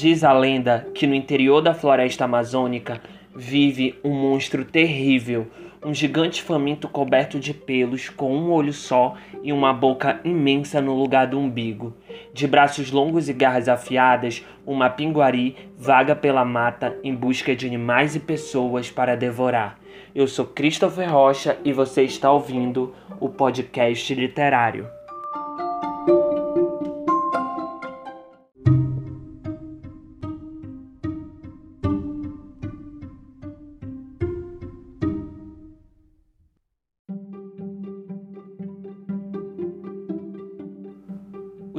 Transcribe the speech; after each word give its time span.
Diz 0.00 0.22
a 0.22 0.32
lenda 0.32 0.86
que 0.94 1.08
no 1.08 1.14
interior 1.16 1.60
da 1.60 1.74
floresta 1.74 2.24
amazônica 2.24 3.00
vive 3.34 3.98
um 4.04 4.12
monstro 4.12 4.64
terrível, 4.64 5.48
um 5.84 5.92
gigante 5.92 6.40
faminto 6.40 6.86
coberto 6.86 7.36
de 7.40 7.52
pelos, 7.52 8.08
com 8.08 8.32
um 8.32 8.52
olho 8.52 8.72
só 8.72 9.16
e 9.42 9.52
uma 9.52 9.72
boca 9.72 10.20
imensa 10.24 10.80
no 10.80 10.94
lugar 10.94 11.26
do 11.26 11.36
umbigo. 11.36 11.92
De 12.32 12.46
braços 12.46 12.92
longos 12.92 13.28
e 13.28 13.32
garras 13.32 13.68
afiadas, 13.68 14.46
uma 14.64 14.88
pinguari 14.88 15.56
vaga 15.76 16.14
pela 16.14 16.44
mata 16.44 16.96
em 17.02 17.12
busca 17.12 17.56
de 17.56 17.66
animais 17.66 18.14
e 18.14 18.20
pessoas 18.20 18.88
para 18.88 19.16
devorar. 19.16 19.80
Eu 20.14 20.28
sou 20.28 20.46
Christopher 20.46 21.12
Rocha 21.12 21.58
e 21.64 21.72
você 21.72 22.04
está 22.04 22.30
ouvindo 22.30 22.94
o 23.18 23.28
podcast 23.28 24.14
literário. 24.14 24.97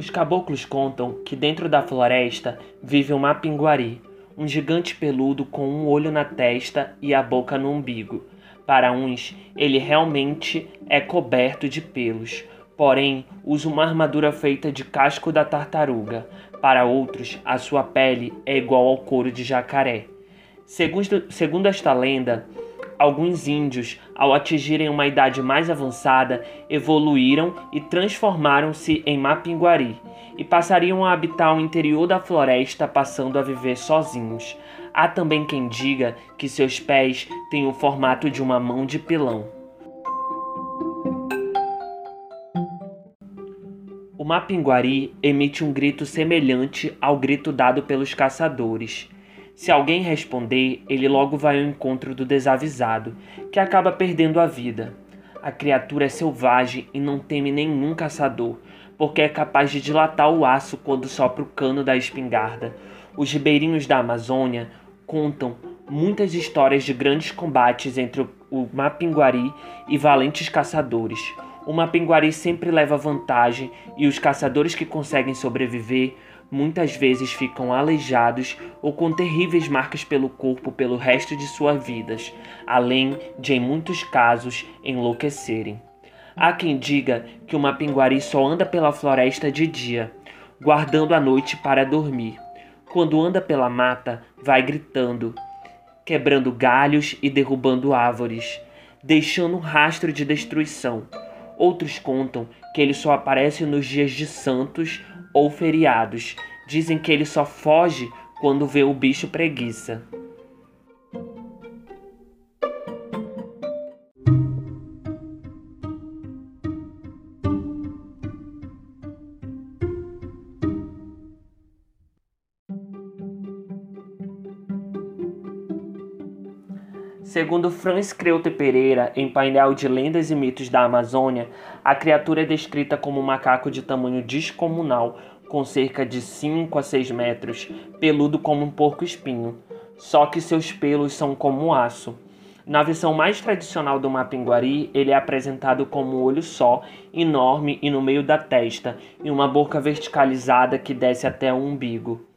Os 0.00 0.08
caboclos 0.08 0.64
contam 0.64 1.12
que 1.26 1.36
dentro 1.36 1.68
da 1.68 1.82
floresta 1.82 2.58
vive 2.82 3.12
um 3.12 3.18
mapinguari, 3.18 4.00
um 4.34 4.48
gigante 4.48 4.96
peludo 4.96 5.44
com 5.44 5.68
um 5.68 5.86
olho 5.86 6.10
na 6.10 6.24
testa 6.24 6.96
e 7.02 7.12
a 7.12 7.22
boca 7.22 7.58
no 7.58 7.70
umbigo. 7.70 8.24
Para 8.66 8.92
uns, 8.92 9.36
ele 9.54 9.76
realmente 9.76 10.66
é 10.88 11.02
coberto 11.02 11.68
de 11.68 11.82
pelos, 11.82 12.42
porém 12.78 13.26
usa 13.44 13.68
uma 13.68 13.84
armadura 13.84 14.32
feita 14.32 14.72
de 14.72 14.84
casco 14.84 15.30
da 15.30 15.44
tartaruga. 15.44 16.26
Para 16.62 16.86
outros, 16.86 17.38
a 17.44 17.58
sua 17.58 17.82
pele 17.82 18.32
é 18.46 18.56
igual 18.56 18.86
ao 18.86 18.96
couro 18.96 19.30
de 19.30 19.44
jacaré. 19.44 20.06
Segundo, 20.64 21.30
segundo 21.30 21.66
esta 21.66 21.92
lenda, 21.92 22.46
alguns 23.00 23.48
índios, 23.48 23.98
ao 24.14 24.34
atingirem 24.34 24.90
uma 24.90 25.06
idade 25.06 25.40
mais 25.40 25.70
avançada, 25.70 26.44
evoluíram 26.68 27.54
e 27.72 27.80
transformaram-se 27.80 29.02
em 29.06 29.16
mapinguari 29.16 29.98
e 30.36 30.44
passariam 30.44 31.02
a 31.02 31.10
habitar 31.10 31.56
o 31.56 31.60
interior 31.60 32.06
da 32.06 32.20
floresta, 32.20 32.86
passando 32.86 33.38
a 33.38 33.42
viver 33.42 33.78
sozinhos. 33.78 34.54
Há 34.92 35.08
também 35.08 35.46
quem 35.46 35.66
diga 35.66 36.14
que 36.36 36.46
seus 36.46 36.78
pés 36.78 37.26
têm 37.50 37.66
o 37.66 37.72
formato 37.72 38.28
de 38.28 38.42
uma 38.42 38.60
mão 38.60 38.84
de 38.84 38.98
pilão. 38.98 39.48
O 44.18 44.24
mapinguari 44.24 45.14
emite 45.22 45.64
um 45.64 45.72
grito 45.72 46.04
semelhante 46.04 46.92
ao 47.00 47.16
grito 47.16 47.50
dado 47.50 47.82
pelos 47.82 48.12
caçadores. 48.12 49.08
Se 49.60 49.70
alguém 49.70 50.00
responder, 50.00 50.82
ele 50.88 51.06
logo 51.06 51.36
vai 51.36 51.58
ao 51.58 51.68
encontro 51.68 52.14
do 52.14 52.24
desavisado, 52.24 53.14
que 53.52 53.60
acaba 53.60 53.92
perdendo 53.92 54.40
a 54.40 54.46
vida. 54.46 54.94
A 55.42 55.52
criatura 55.52 56.06
é 56.06 56.08
selvagem 56.08 56.88
e 56.94 56.98
não 56.98 57.18
teme 57.18 57.52
nenhum 57.52 57.94
caçador, 57.94 58.56
porque 58.96 59.20
é 59.20 59.28
capaz 59.28 59.70
de 59.70 59.78
dilatar 59.78 60.32
o 60.32 60.46
aço 60.46 60.78
quando 60.78 61.06
sopra 61.08 61.42
o 61.42 61.46
cano 61.46 61.84
da 61.84 61.94
espingarda. 61.94 62.74
Os 63.14 63.30
ribeirinhos 63.30 63.86
da 63.86 63.98
Amazônia 63.98 64.70
contam 65.06 65.58
muitas 65.86 66.32
histórias 66.32 66.82
de 66.82 66.94
grandes 66.94 67.30
combates 67.30 67.98
entre 67.98 68.26
o 68.50 68.66
Mapinguari 68.72 69.52
e 69.86 69.98
valentes 69.98 70.48
caçadores. 70.48 71.20
O 71.66 71.74
Mapinguari 71.74 72.32
sempre 72.32 72.70
leva 72.70 72.96
vantagem 72.96 73.70
e 73.98 74.06
os 74.06 74.18
caçadores 74.18 74.74
que 74.74 74.86
conseguem 74.86 75.34
sobreviver 75.34 76.16
muitas 76.50 76.96
vezes 76.96 77.32
ficam 77.32 77.72
aleijados 77.72 78.56
ou 78.82 78.92
com 78.92 79.12
terríveis 79.12 79.68
marcas 79.68 80.02
pelo 80.02 80.28
corpo 80.28 80.72
pelo 80.72 80.96
resto 80.96 81.36
de 81.36 81.46
suas 81.46 81.84
vidas, 81.84 82.32
além 82.66 83.16
de, 83.38 83.54
em 83.54 83.60
muitos 83.60 84.02
casos, 84.02 84.66
enlouquecerem. 84.82 85.80
Há 86.34 86.52
quem 86.52 86.78
diga 86.78 87.26
que 87.46 87.54
o 87.54 87.60
mapinguari 87.60 88.20
só 88.20 88.44
anda 88.46 88.64
pela 88.64 88.92
floresta 88.92 89.50
de 89.50 89.66
dia, 89.66 90.10
guardando 90.60 91.14
a 91.14 91.20
noite 91.20 91.56
para 91.56 91.84
dormir. 91.84 92.36
Quando 92.90 93.20
anda 93.20 93.40
pela 93.40 93.68
mata, 93.68 94.22
vai 94.42 94.62
gritando, 94.62 95.34
quebrando 96.04 96.50
galhos 96.50 97.16
e 97.22 97.30
derrubando 97.30 97.94
árvores, 97.94 98.60
deixando 99.02 99.56
um 99.56 99.60
rastro 99.60 100.12
de 100.12 100.24
destruição. 100.24 101.06
Outros 101.56 101.98
contam 101.98 102.48
que 102.74 102.80
ele 102.80 102.94
só 102.94 103.12
aparece 103.12 103.64
nos 103.64 103.86
dias 103.86 104.12
de 104.12 104.26
santos 104.26 105.00
ou 105.32 105.50
feriados. 105.50 106.36
Dizem 106.66 106.98
que 106.98 107.10
ele 107.10 107.24
só 107.24 107.44
foge 107.44 108.08
quando 108.40 108.66
vê 108.66 108.82
o 108.82 108.94
bicho 108.94 109.28
preguiça. 109.28 110.02
Segundo 127.30 127.70
Franz 127.70 128.12
Kreuter 128.12 128.56
Pereira, 128.56 129.12
em 129.14 129.28
painel 129.28 129.72
de 129.72 129.86
lendas 129.86 130.32
e 130.32 130.34
mitos 130.34 130.68
da 130.68 130.82
Amazônia, 130.82 131.48
a 131.84 131.94
criatura 131.94 132.42
é 132.42 132.44
descrita 132.44 132.96
como 132.96 133.20
um 133.20 133.22
macaco 133.22 133.70
de 133.70 133.82
tamanho 133.82 134.20
descomunal, 134.20 135.16
com 135.48 135.64
cerca 135.64 136.04
de 136.04 136.20
5 136.20 136.76
a 136.76 136.82
6 136.82 137.12
metros, 137.12 137.70
peludo 138.00 138.36
como 138.36 138.64
um 138.64 138.70
porco-espinho, 138.72 139.58
só 139.96 140.26
que 140.26 140.40
seus 140.40 140.72
pelos 140.72 141.12
são 141.12 141.36
como 141.36 141.72
aço. 141.72 142.18
Na 142.66 142.82
versão 142.82 143.14
mais 143.14 143.40
tradicional 143.40 144.00
do 144.00 144.10
Mapinguari, 144.10 144.90
ele 144.92 145.12
é 145.12 145.14
apresentado 145.14 145.86
como 145.86 146.18
um 146.18 146.22
olho 146.24 146.42
só, 146.42 146.82
enorme 147.14 147.78
e 147.80 147.90
no 147.90 148.02
meio 148.02 148.24
da 148.24 148.38
testa, 148.38 148.96
e 149.22 149.30
uma 149.30 149.46
boca 149.46 149.80
verticalizada 149.80 150.80
que 150.80 150.92
desce 150.92 151.28
até 151.28 151.52
o 151.52 151.58
umbigo. 151.58 152.28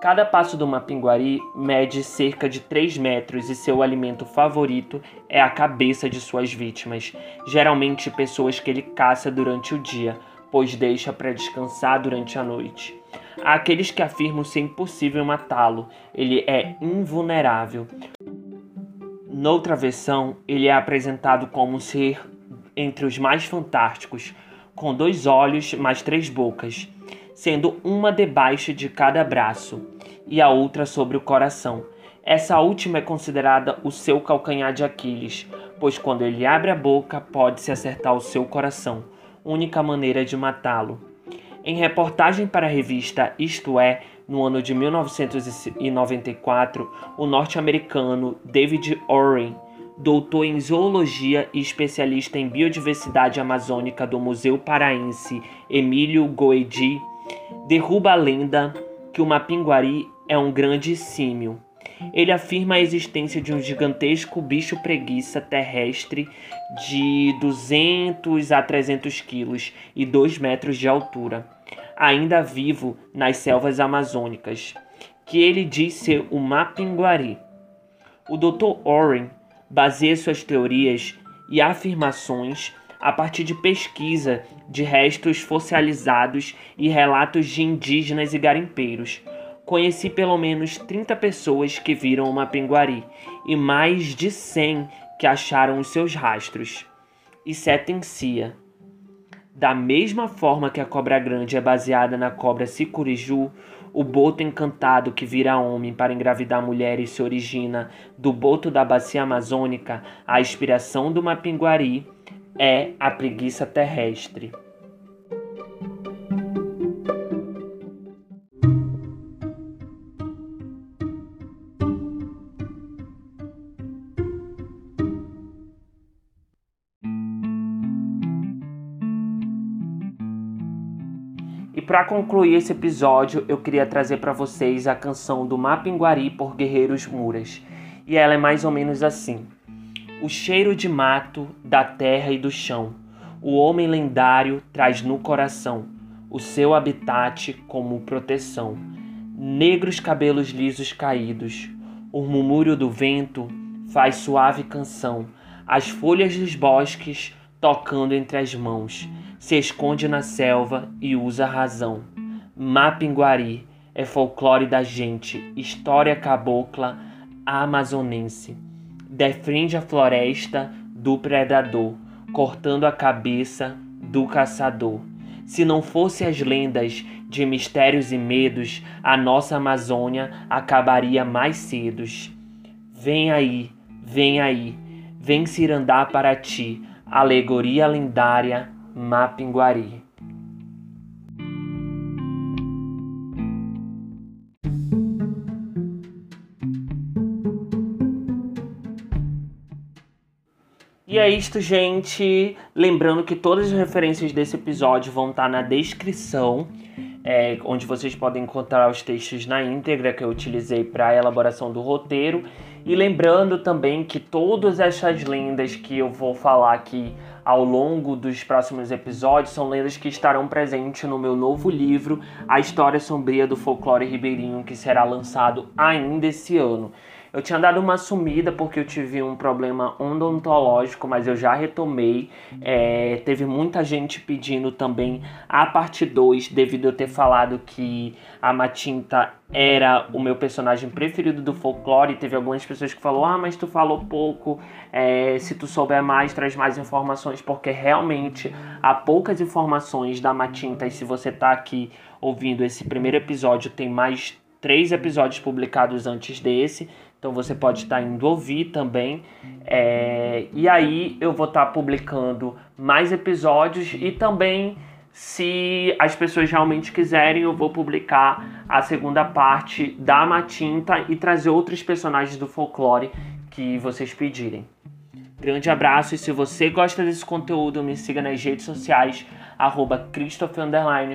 Cada 0.00 0.24
passo 0.24 0.56
do 0.56 0.66
mapinguari 0.66 1.42
mede 1.54 2.02
cerca 2.02 2.48
de 2.48 2.60
3 2.60 2.96
metros 2.96 3.50
e 3.50 3.54
seu 3.54 3.82
alimento 3.82 4.24
favorito 4.24 5.02
é 5.28 5.38
a 5.38 5.50
cabeça 5.50 6.08
de 6.08 6.18
suas 6.18 6.50
vítimas, 6.50 7.12
geralmente 7.46 8.10
pessoas 8.10 8.58
que 8.58 8.70
ele 8.70 8.80
caça 8.80 9.30
durante 9.30 9.74
o 9.74 9.78
dia, 9.78 10.18
pois 10.50 10.74
deixa 10.74 11.12
para 11.12 11.34
descansar 11.34 12.00
durante 12.00 12.38
a 12.38 12.42
noite. 12.42 12.98
Há 13.44 13.52
aqueles 13.52 13.90
que 13.90 14.00
afirmam 14.00 14.42
ser 14.42 14.60
impossível 14.60 15.22
matá-lo, 15.22 15.90
ele 16.14 16.44
é 16.46 16.76
invulnerável. 16.80 17.86
Noutra 19.28 19.76
versão, 19.76 20.38
ele 20.48 20.66
é 20.66 20.72
apresentado 20.72 21.48
como 21.48 21.76
um 21.76 21.80
ser 21.80 22.18
entre 22.74 23.04
os 23.04 23.18
mais 23.18 23.44
fantásticos, 23.44 24.34
com 24.74 24.94
dois 24.94 25.26
olhos 25.26 25.74
mais 25.74 26.00
três 26.00 26.30
bocas 26.30 26.88
sendo 27.40 27.80
uma 27.82 28.12
debaixo 28.12 28.74
de 28.74 28.90
cada 28.90 29.24
braço 29.24 29.80
e 30.26 30.42
a 30.42 30.50
outra 30.50 30.84
sobre 30.84 31.16
o 31.16 31.22
coração. 31.22 31.86
Essa 32.22 32.60
última 32.60 32.98
é 32.98 33.00
considerada 33.00 33.78
o 33.82 33.90
seu 33.90 34.20
calcanhar 34.20 34.74
de 34.74 34.84
Aquiles, 34.84 35.48
pois 35.80 35.96
quando 35.96 36.20
ele 36.20 36.44
abre 36.44 36.70
a 36.70 36.74
boca 36.74 37.18
pode-se 37.18 37.72
acertar 37.72 38.14
o 38.14 38.20
seu 38.20 38.44
coração, 38.44 39.04
única 39.42 39.82
maneira 39.82 40.22
de 40.22 40.36
matá-lo. 40.36 41.00
Em 41.64 41.76
reportagem 41.76 42.46
para 42.46 42.66
a 42.66 42.70
revista 42.70 43.32
Isto 43.38 43.80
É, 43.80 44.02
no 44.28 44.44
ano 44.44 44.60
de 44.60 44.74
1994, 44.74 46.92
o 47.16 47.24
norte-americano 47.24 48.36
David 48.44 49.02
Oren, 49.08 49.56
doutor 49.96 50.44
em 50.44 50.60
zoologia 50.60 51.48
e 51.54 51.60
especialista 51.60 52.38
em 52.38 52.50
biodiversidade 52.50 53.40
amazônica 53.40 54.06
do 54.06 54.20
Museu 54.20 54.58
Paraense 54.58 55.42
Emílio 55.70 56.26
Goedi, 56.26 57.00
derruba 57.66 58.12
a 58.12 58.14
lenda 58.14 58.74
que 59.12 59.20
o 59.20 59.26
mapinguari 59.26 60.06
é 60.28 60.38
um 60.38 60.50
grande 60.50 60.96
símio. 60.96 61.60
Ele 62.12 62.32
afirma 62.32 62.76
a 62.76 62.80
existência 62.80 63.40
de 63.40 63.52
um 63.52 63.60
gigantesco 63.60 64.40
bicho 64.40 64.80
preguiça 64.82 65.40
terrestre 65.40 66.28
de 66.88 67.34
200 67.40 68.52
a 68.52 68.62
300 68.62 69.20
quilos 69.20 69.72
e 69.94 70.06
2 70.06 70.38
metros 70.38 70.78
de 70.78 70.88
altura, 70.88 71.46
ainda 71.96 72.42
vivo 72.42 72.96
nas 73.14 73.36
selvas 73.36 73.80
amazônicas, 73.80 74.74
que 75.26 75.42
ele 75.42 75.64
diz 75.64 75.94
ser 75.94 76.26
o 76.30 76.38
mapinguari. 76.38 77.38
O 78.28 78.36
Dr. 78.36 78.80
Oren 78.84 79.30
baseia 79.68 80.16
suas 80.16 80.42
teorias 80.42 81.18
e 81.50 81.60
afirmações 81.60 82.74
a 83.00 83.10
partir 83.10 83.44
de 83.44 83.54
pesquisa 83.54 84.42
de 84.68 84.82
restos 84.82 85.40
fossilizados 85.40 86.54
e 86.76 86.88
relatos 86.88 87.46
de 87.46 87.62
indígenas 87.62 88.34
e 88.34 88.38
garimpeiros. 88.38 89.22
Conheci 89.64 90.10
pelo 90.10 90.36
menos 90.36 90.76
30 90.76 91.16
pessoas 91.16 91.78
que 91.78 91.94
viram 91.94 92.24
uma 92.24 92.46
pinguari 92.46 93.04
e 93.46 93.56
mais 93.56 94.14
de 94.14 94.30
100 94.30 94.88
que 95.18 95.26
acharam 95.26 95.78
os 95.78 95.88
seus 95.88 96.14
rastros. 96.14 96.84
E 97.46 97.54
sentencia. 97.54 98.56
Da 99.54 99.74
mesma 99.74 100.28
forma 100.28 100.70
que 100.70 100.80
a 100.80 100.84
cobra 100.84 101.18
grande 101.18 101.56
é 101.56 101.60
baseada 101.60 102.16
na 102.16 102.30
cobra 102.30 102.66
sicuriju, 102.66 103.50
O 103.92 104.04
boto 104.04 104.40
encantado 104.40 105.10
que 105.10 105.26
vira 105.26 105.58
homem 105.58 105.92
para 105.92 106.12
engravidar 106.12 106.64
mulher 106.64 107.00
e 107.00 107.08
se 107.08 107.20
origina 107.22 107.90
do 108.16 108.32
boto 108.32 108.70
da 108.70 108.84
bacia 108.84 109.24
amazônica, 109.24 110.02
a 110.24 110.40
inspiração 110.40 111.12
do 111.12 111.20
mapinguari 111.20 112.06
é 112.58 112.92
a 112.98 113.10
preguiça 113.10 113.64
terrestre. 113.66 114.52
E 131.72 131.80
para 131.80 132.04
concluir 132.04 132.56
esse 132.56 132.72
episódio, 132.72 133.44
eu 133.48 133.56
queria 133.56 133.86
trazer 133.86 134.18
para 134.18 134.34
vocês 134.34 134.86
a 134.86 134.94
canção 134.94 135.46
do 135.46 135.56
Mapinguari 135.56 136.28
por 136.28 136.54
Guerreiros 136.54 137.06
Muras. 137.06 137.62
E 138.06 138.16
ela 138.16 138.34
é 138.34 138.36
mais 138.36 138.66
ou 138.66 138.70
menos 138.70 139.02
assim: 139.02 139.46
O 140.22 140.28
cheiro 140.28 140.76
de 140.76 140.86
mato, 140.86 141.48
da 141.64 141.82
terra 141.82 142.30
e 142.30 142.36
do 142.36 142.50
chão, 142.50 142.94
o 143.40 143.56
homem 143.56 143.86
lendário 143.86 144.62
traz 144.70 145.00
no 145.00 145.18
coração 145.18 145.86
o 146.28 146.38
seu 146.38 146.74
habitat 146.74 147.54
como 147.66 148.02
proteção. 148.02 148.76
Negros 149.34 149.98
cabelos 149.98 150.50
lisos 150.50 150.92
caídos, 150.92 151.70
o 152.12 152.20
murmúrio 152.20 152.76
do 152.76 152.90
vento 152.90 153.48
faz 153.90 154.16
suave 154.16 154.64
canção, 154.64 155.26
as 155.66 155.88
folhas 155.88 156.36
dos 156.36 156.54
bosques 156.54 157.34
tocando 157.58 158.12
entre 158.12 158.36
as 158.36 158.54
mãos 158.54 159.08
se 159.38 159.56
esconde 159.56 160.06
na 160.06 160.20
selva 160.20 160.90
e 161.00 161.16
usa 161.16 161.46
a 161.46 161.50
razão. 161.50 162.04
Mapinguari 162.54 163.66
é 163.94 164.04
folclore 164.04 164.66
da 164.66 164.82
gente, 164.82 165.50
história 165.56 166.14
cabocla 166.14 166.98
amazonense. 167.46 168.69
Defende 169.20 169.76
a 169.76 169.82
floresta 169.82 170.72
do 170.96 171.18
predador, 171.18 171.94
cortando 172.32 172.84
a 172.84 172.90
cabeça 172.90 173.76
do 174.00 174.26
caçador. 174.26 175.02
Se 175.44 175.62
não 175.62 175.82
fosse 175.82 176.24
as 176.24 176.40
lendas 176.40 177.04
de 177.28 177.44
mistérios 177.44 178.12
e 178.12 178.16
medos, 178.16 178.82
a 179.02 179.18
nossa 179.18 179.58
Amazônia 179.58 180.30
acabaria 180.48 181.22
mais 181.22 181.58
cedo. 181.58 182.02
Vem 182.94 183.30
aí, 183.30 183.70
vem 184.02 184.40
aí, 184.40 184.74
vem 185.20 185.44
Cirandá 185.44 186.06
para 186.06 186.34
ti, 186.34 186.80
alegoria 187.04 187.86
lendária 187.86 188.70
Mapinguari. 188.96 190.02
E 201.10 201.18
é 201.18 201.28
isto, 201.28 201.60
gente. 201.60 202.56
Lembrando 202.72 203.24
que 203.24 203.34
todas 203.34 203.66
as 203.66 203.72
referências 203.72 204.30
desse 204.30 204.54
episódio 204.54 205.10
vão 205.10 205.30
estar 205.30 205.48
na 205.48 205.60
descrição, 205.60 206.68
é, 207.24 207.58
onde 207.64 207.84
vocês 207.84 208.14
podem 208.14 208.44
encontrar 208.44 208.88
os 208.88 209.02
textos 209.02 209.44
na 209.44 209.60
íntegra 209.60 210.12
que 210.12 210.22
eu 210.22 210.28
utilizei 210.28 210.84
para 210.84 211.08
a 211.08 211.16
elaboração 211.16 211.72
do 211.72 211.80
roteiro. 211.80 212.44
E 212.86 212.94
lembrando 212.94 213.58
também 213.58 214.04
que 214.04 214.20
todas 214.20 214.78
essas 214.78 215.24
lendas 215.24 215.74
que 215.74 215.98
eu 215.98 216.10
vou 216.10 216.32
falar 216.32 216.74
aqui 216.74 217.12
ao 217.44 217.64
longo 217.64 218.14
dos 218.14 218.44
próximos 218.44 218.92
episódios 218.92 219.52
são 219.52 219.68
lendas 219.68 219.96
que 219.96 220.06
estarão 220.06 220.46
presentes 220.46 221.10
no 221.10 221.18
meu 221.18 221.34
novo 221.34 221.70
livro, 221.70 222.20
A 222.46 222.60
História 222.60 223.00
Sombria 223.00 223.48
do 223.48 223.56
Folclore 223.56 224.06
Ribeirinho, 224.06 224.62
que 224.62 224.76
será 224.76 225.02
lançado 225.02 225.70
ainda 225.76 226.28
esse 226.28 226.56
ano. 226.56 226.92
Eu 227.32 227.40
tinha 227.40 227.58
dado 227.58 227.78
uma 227.78 227.96
sumida 227.96 228.50
porque 228.50 228.80
eu 228.80 228.84
tive 228.84 229.22
um 229.22 229.36
problema 229.36 229.94
odontológico, 230.02 231.06
mas 231.06 231.28
eu 231.28 231.36
já 231.36 231.54
retomei. 231.54 232.28
É, 232.60 233.22
teve 233.24 233.46
muita 233.46 233.84
gente 233.84 234.20
pedindo 234.20 234.72
também 234.72 235.22
a 235.48 235.64
parte 235.66 236.04
2, 236.04 236.48
devido 236.48 236.86
eu 236.86 236.92
ter 236.92 237.06
falado 237.06 237.60
que 237.64 238.16
a 238.42 238.52
Matinta 238.52 239.32
era 239.52 240.08
o 240.12 240.20
meu 240.20 240.34
personagem 240.36 240.90
preferido 240.90 241.40
do 241.40 241.54
folclore. 241.54 242.16
Teve 242.16 242.34
algumas 242.34 242.66
pessoas 242.66 242.92
que 242.92 243.00
falaram: 243.00 243.24
Ah, 243.24 243.38
mas 243.38 243.54
tu 243.54 243.68
falou 243.68 244.04
pouco. 244.04 244.58
É, 244.92 245.38
se 245.38 245.54
tu 245.54 245.68
souber 245.68 246.02
mais, 246.02 246.32
traz 246.32 246.56
mais 246.56 246.78
informações, 246.78 247.40
porque 247.40 247.70
realmente 247.70 248.52
há 248.82 248.92
poucas 248.92 249.40
informações 249.40 250.20
da 250.20 250.34
Matinta. 250.34 250.84
E 250.84 250.90
se 250.90 251.04
você 251.04 251.30
tá 251.30 251.52
aqui 251.52 251.92
ouvindo 252.20 252.64
esse 252.64 252.84
primeiro 252.84 253.16
episódio, 253.16 253.70
tem 253.70 253.88
mais 253.88 254.36
três 254.60 254.92
episódios 254.92 255.40
publicados 255.40 256.06
antes 256.06 256.40
desse. 256.40 256.88
Então 257.18 257.32
você 257.32 257.54
pode 257.54 257.82
estar 257.82 258.00
indo 258.00 258.26
ouvir 258.26 258.66
também. 258.66 259.22
É, 259.64 260.46
e 260.52 260.68
aí 260.68 261.16
eu 261.20 261.32
vou 261.32 261.46
estar 261.46 261.66
publicando 261.66 262.56
mais 262.76 263.12
episódios 263.12 263.94
e 263.94 264.10
também, 264.12 264.78
se 265.12 265.94
as 265.98 266.16
pessoas 266.16 266.50
realmente 266.50 266.92
quiserem, 266.92 267.42
eu 267.42 267.54
vou 267.54 267.70
publicar 267.70 268.64
a 268.68 268.80
segunda 268.80 269.24
parte 269.24 269.94
da 269.98 270.24
Matinta 270.24 271.04
e 271.08 271.16
trazer 271.16 271.50
outros 271.50 271.82
personagens 271.82 272.36
do 272.36 272.46
folclore 272.46 273.10
que 273.50 273.76
vocês 273.78 274.14
pedirem. 274.14 274.66
Grande 275.38 275.70
abraço 275.70 276.14
e 276.14 276.18
se 276.18 276.30
você 276.32 276.68
gosta 276.68 277.02
desse 277.02 277.24
conteúdo, 277.24 277.82
me 277.82 277.96
siga 277.96 278.20
nas 278.20 278.42
redes 278.42 278.64
sociais, 278.64 279.26
arroba 279.58 280.08
Christopher 280.12 280.66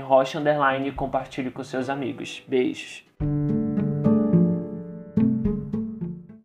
Rocha 0.03 0.42
e 0.83 0.92
compartilhe 0.92 1.51
com 1.51 1.63
seus 1.63 1.89
amigos. 1.89 2.44
Beijos. 2.47 3.05
Thank 3.17 3.50
you 3.50 3.55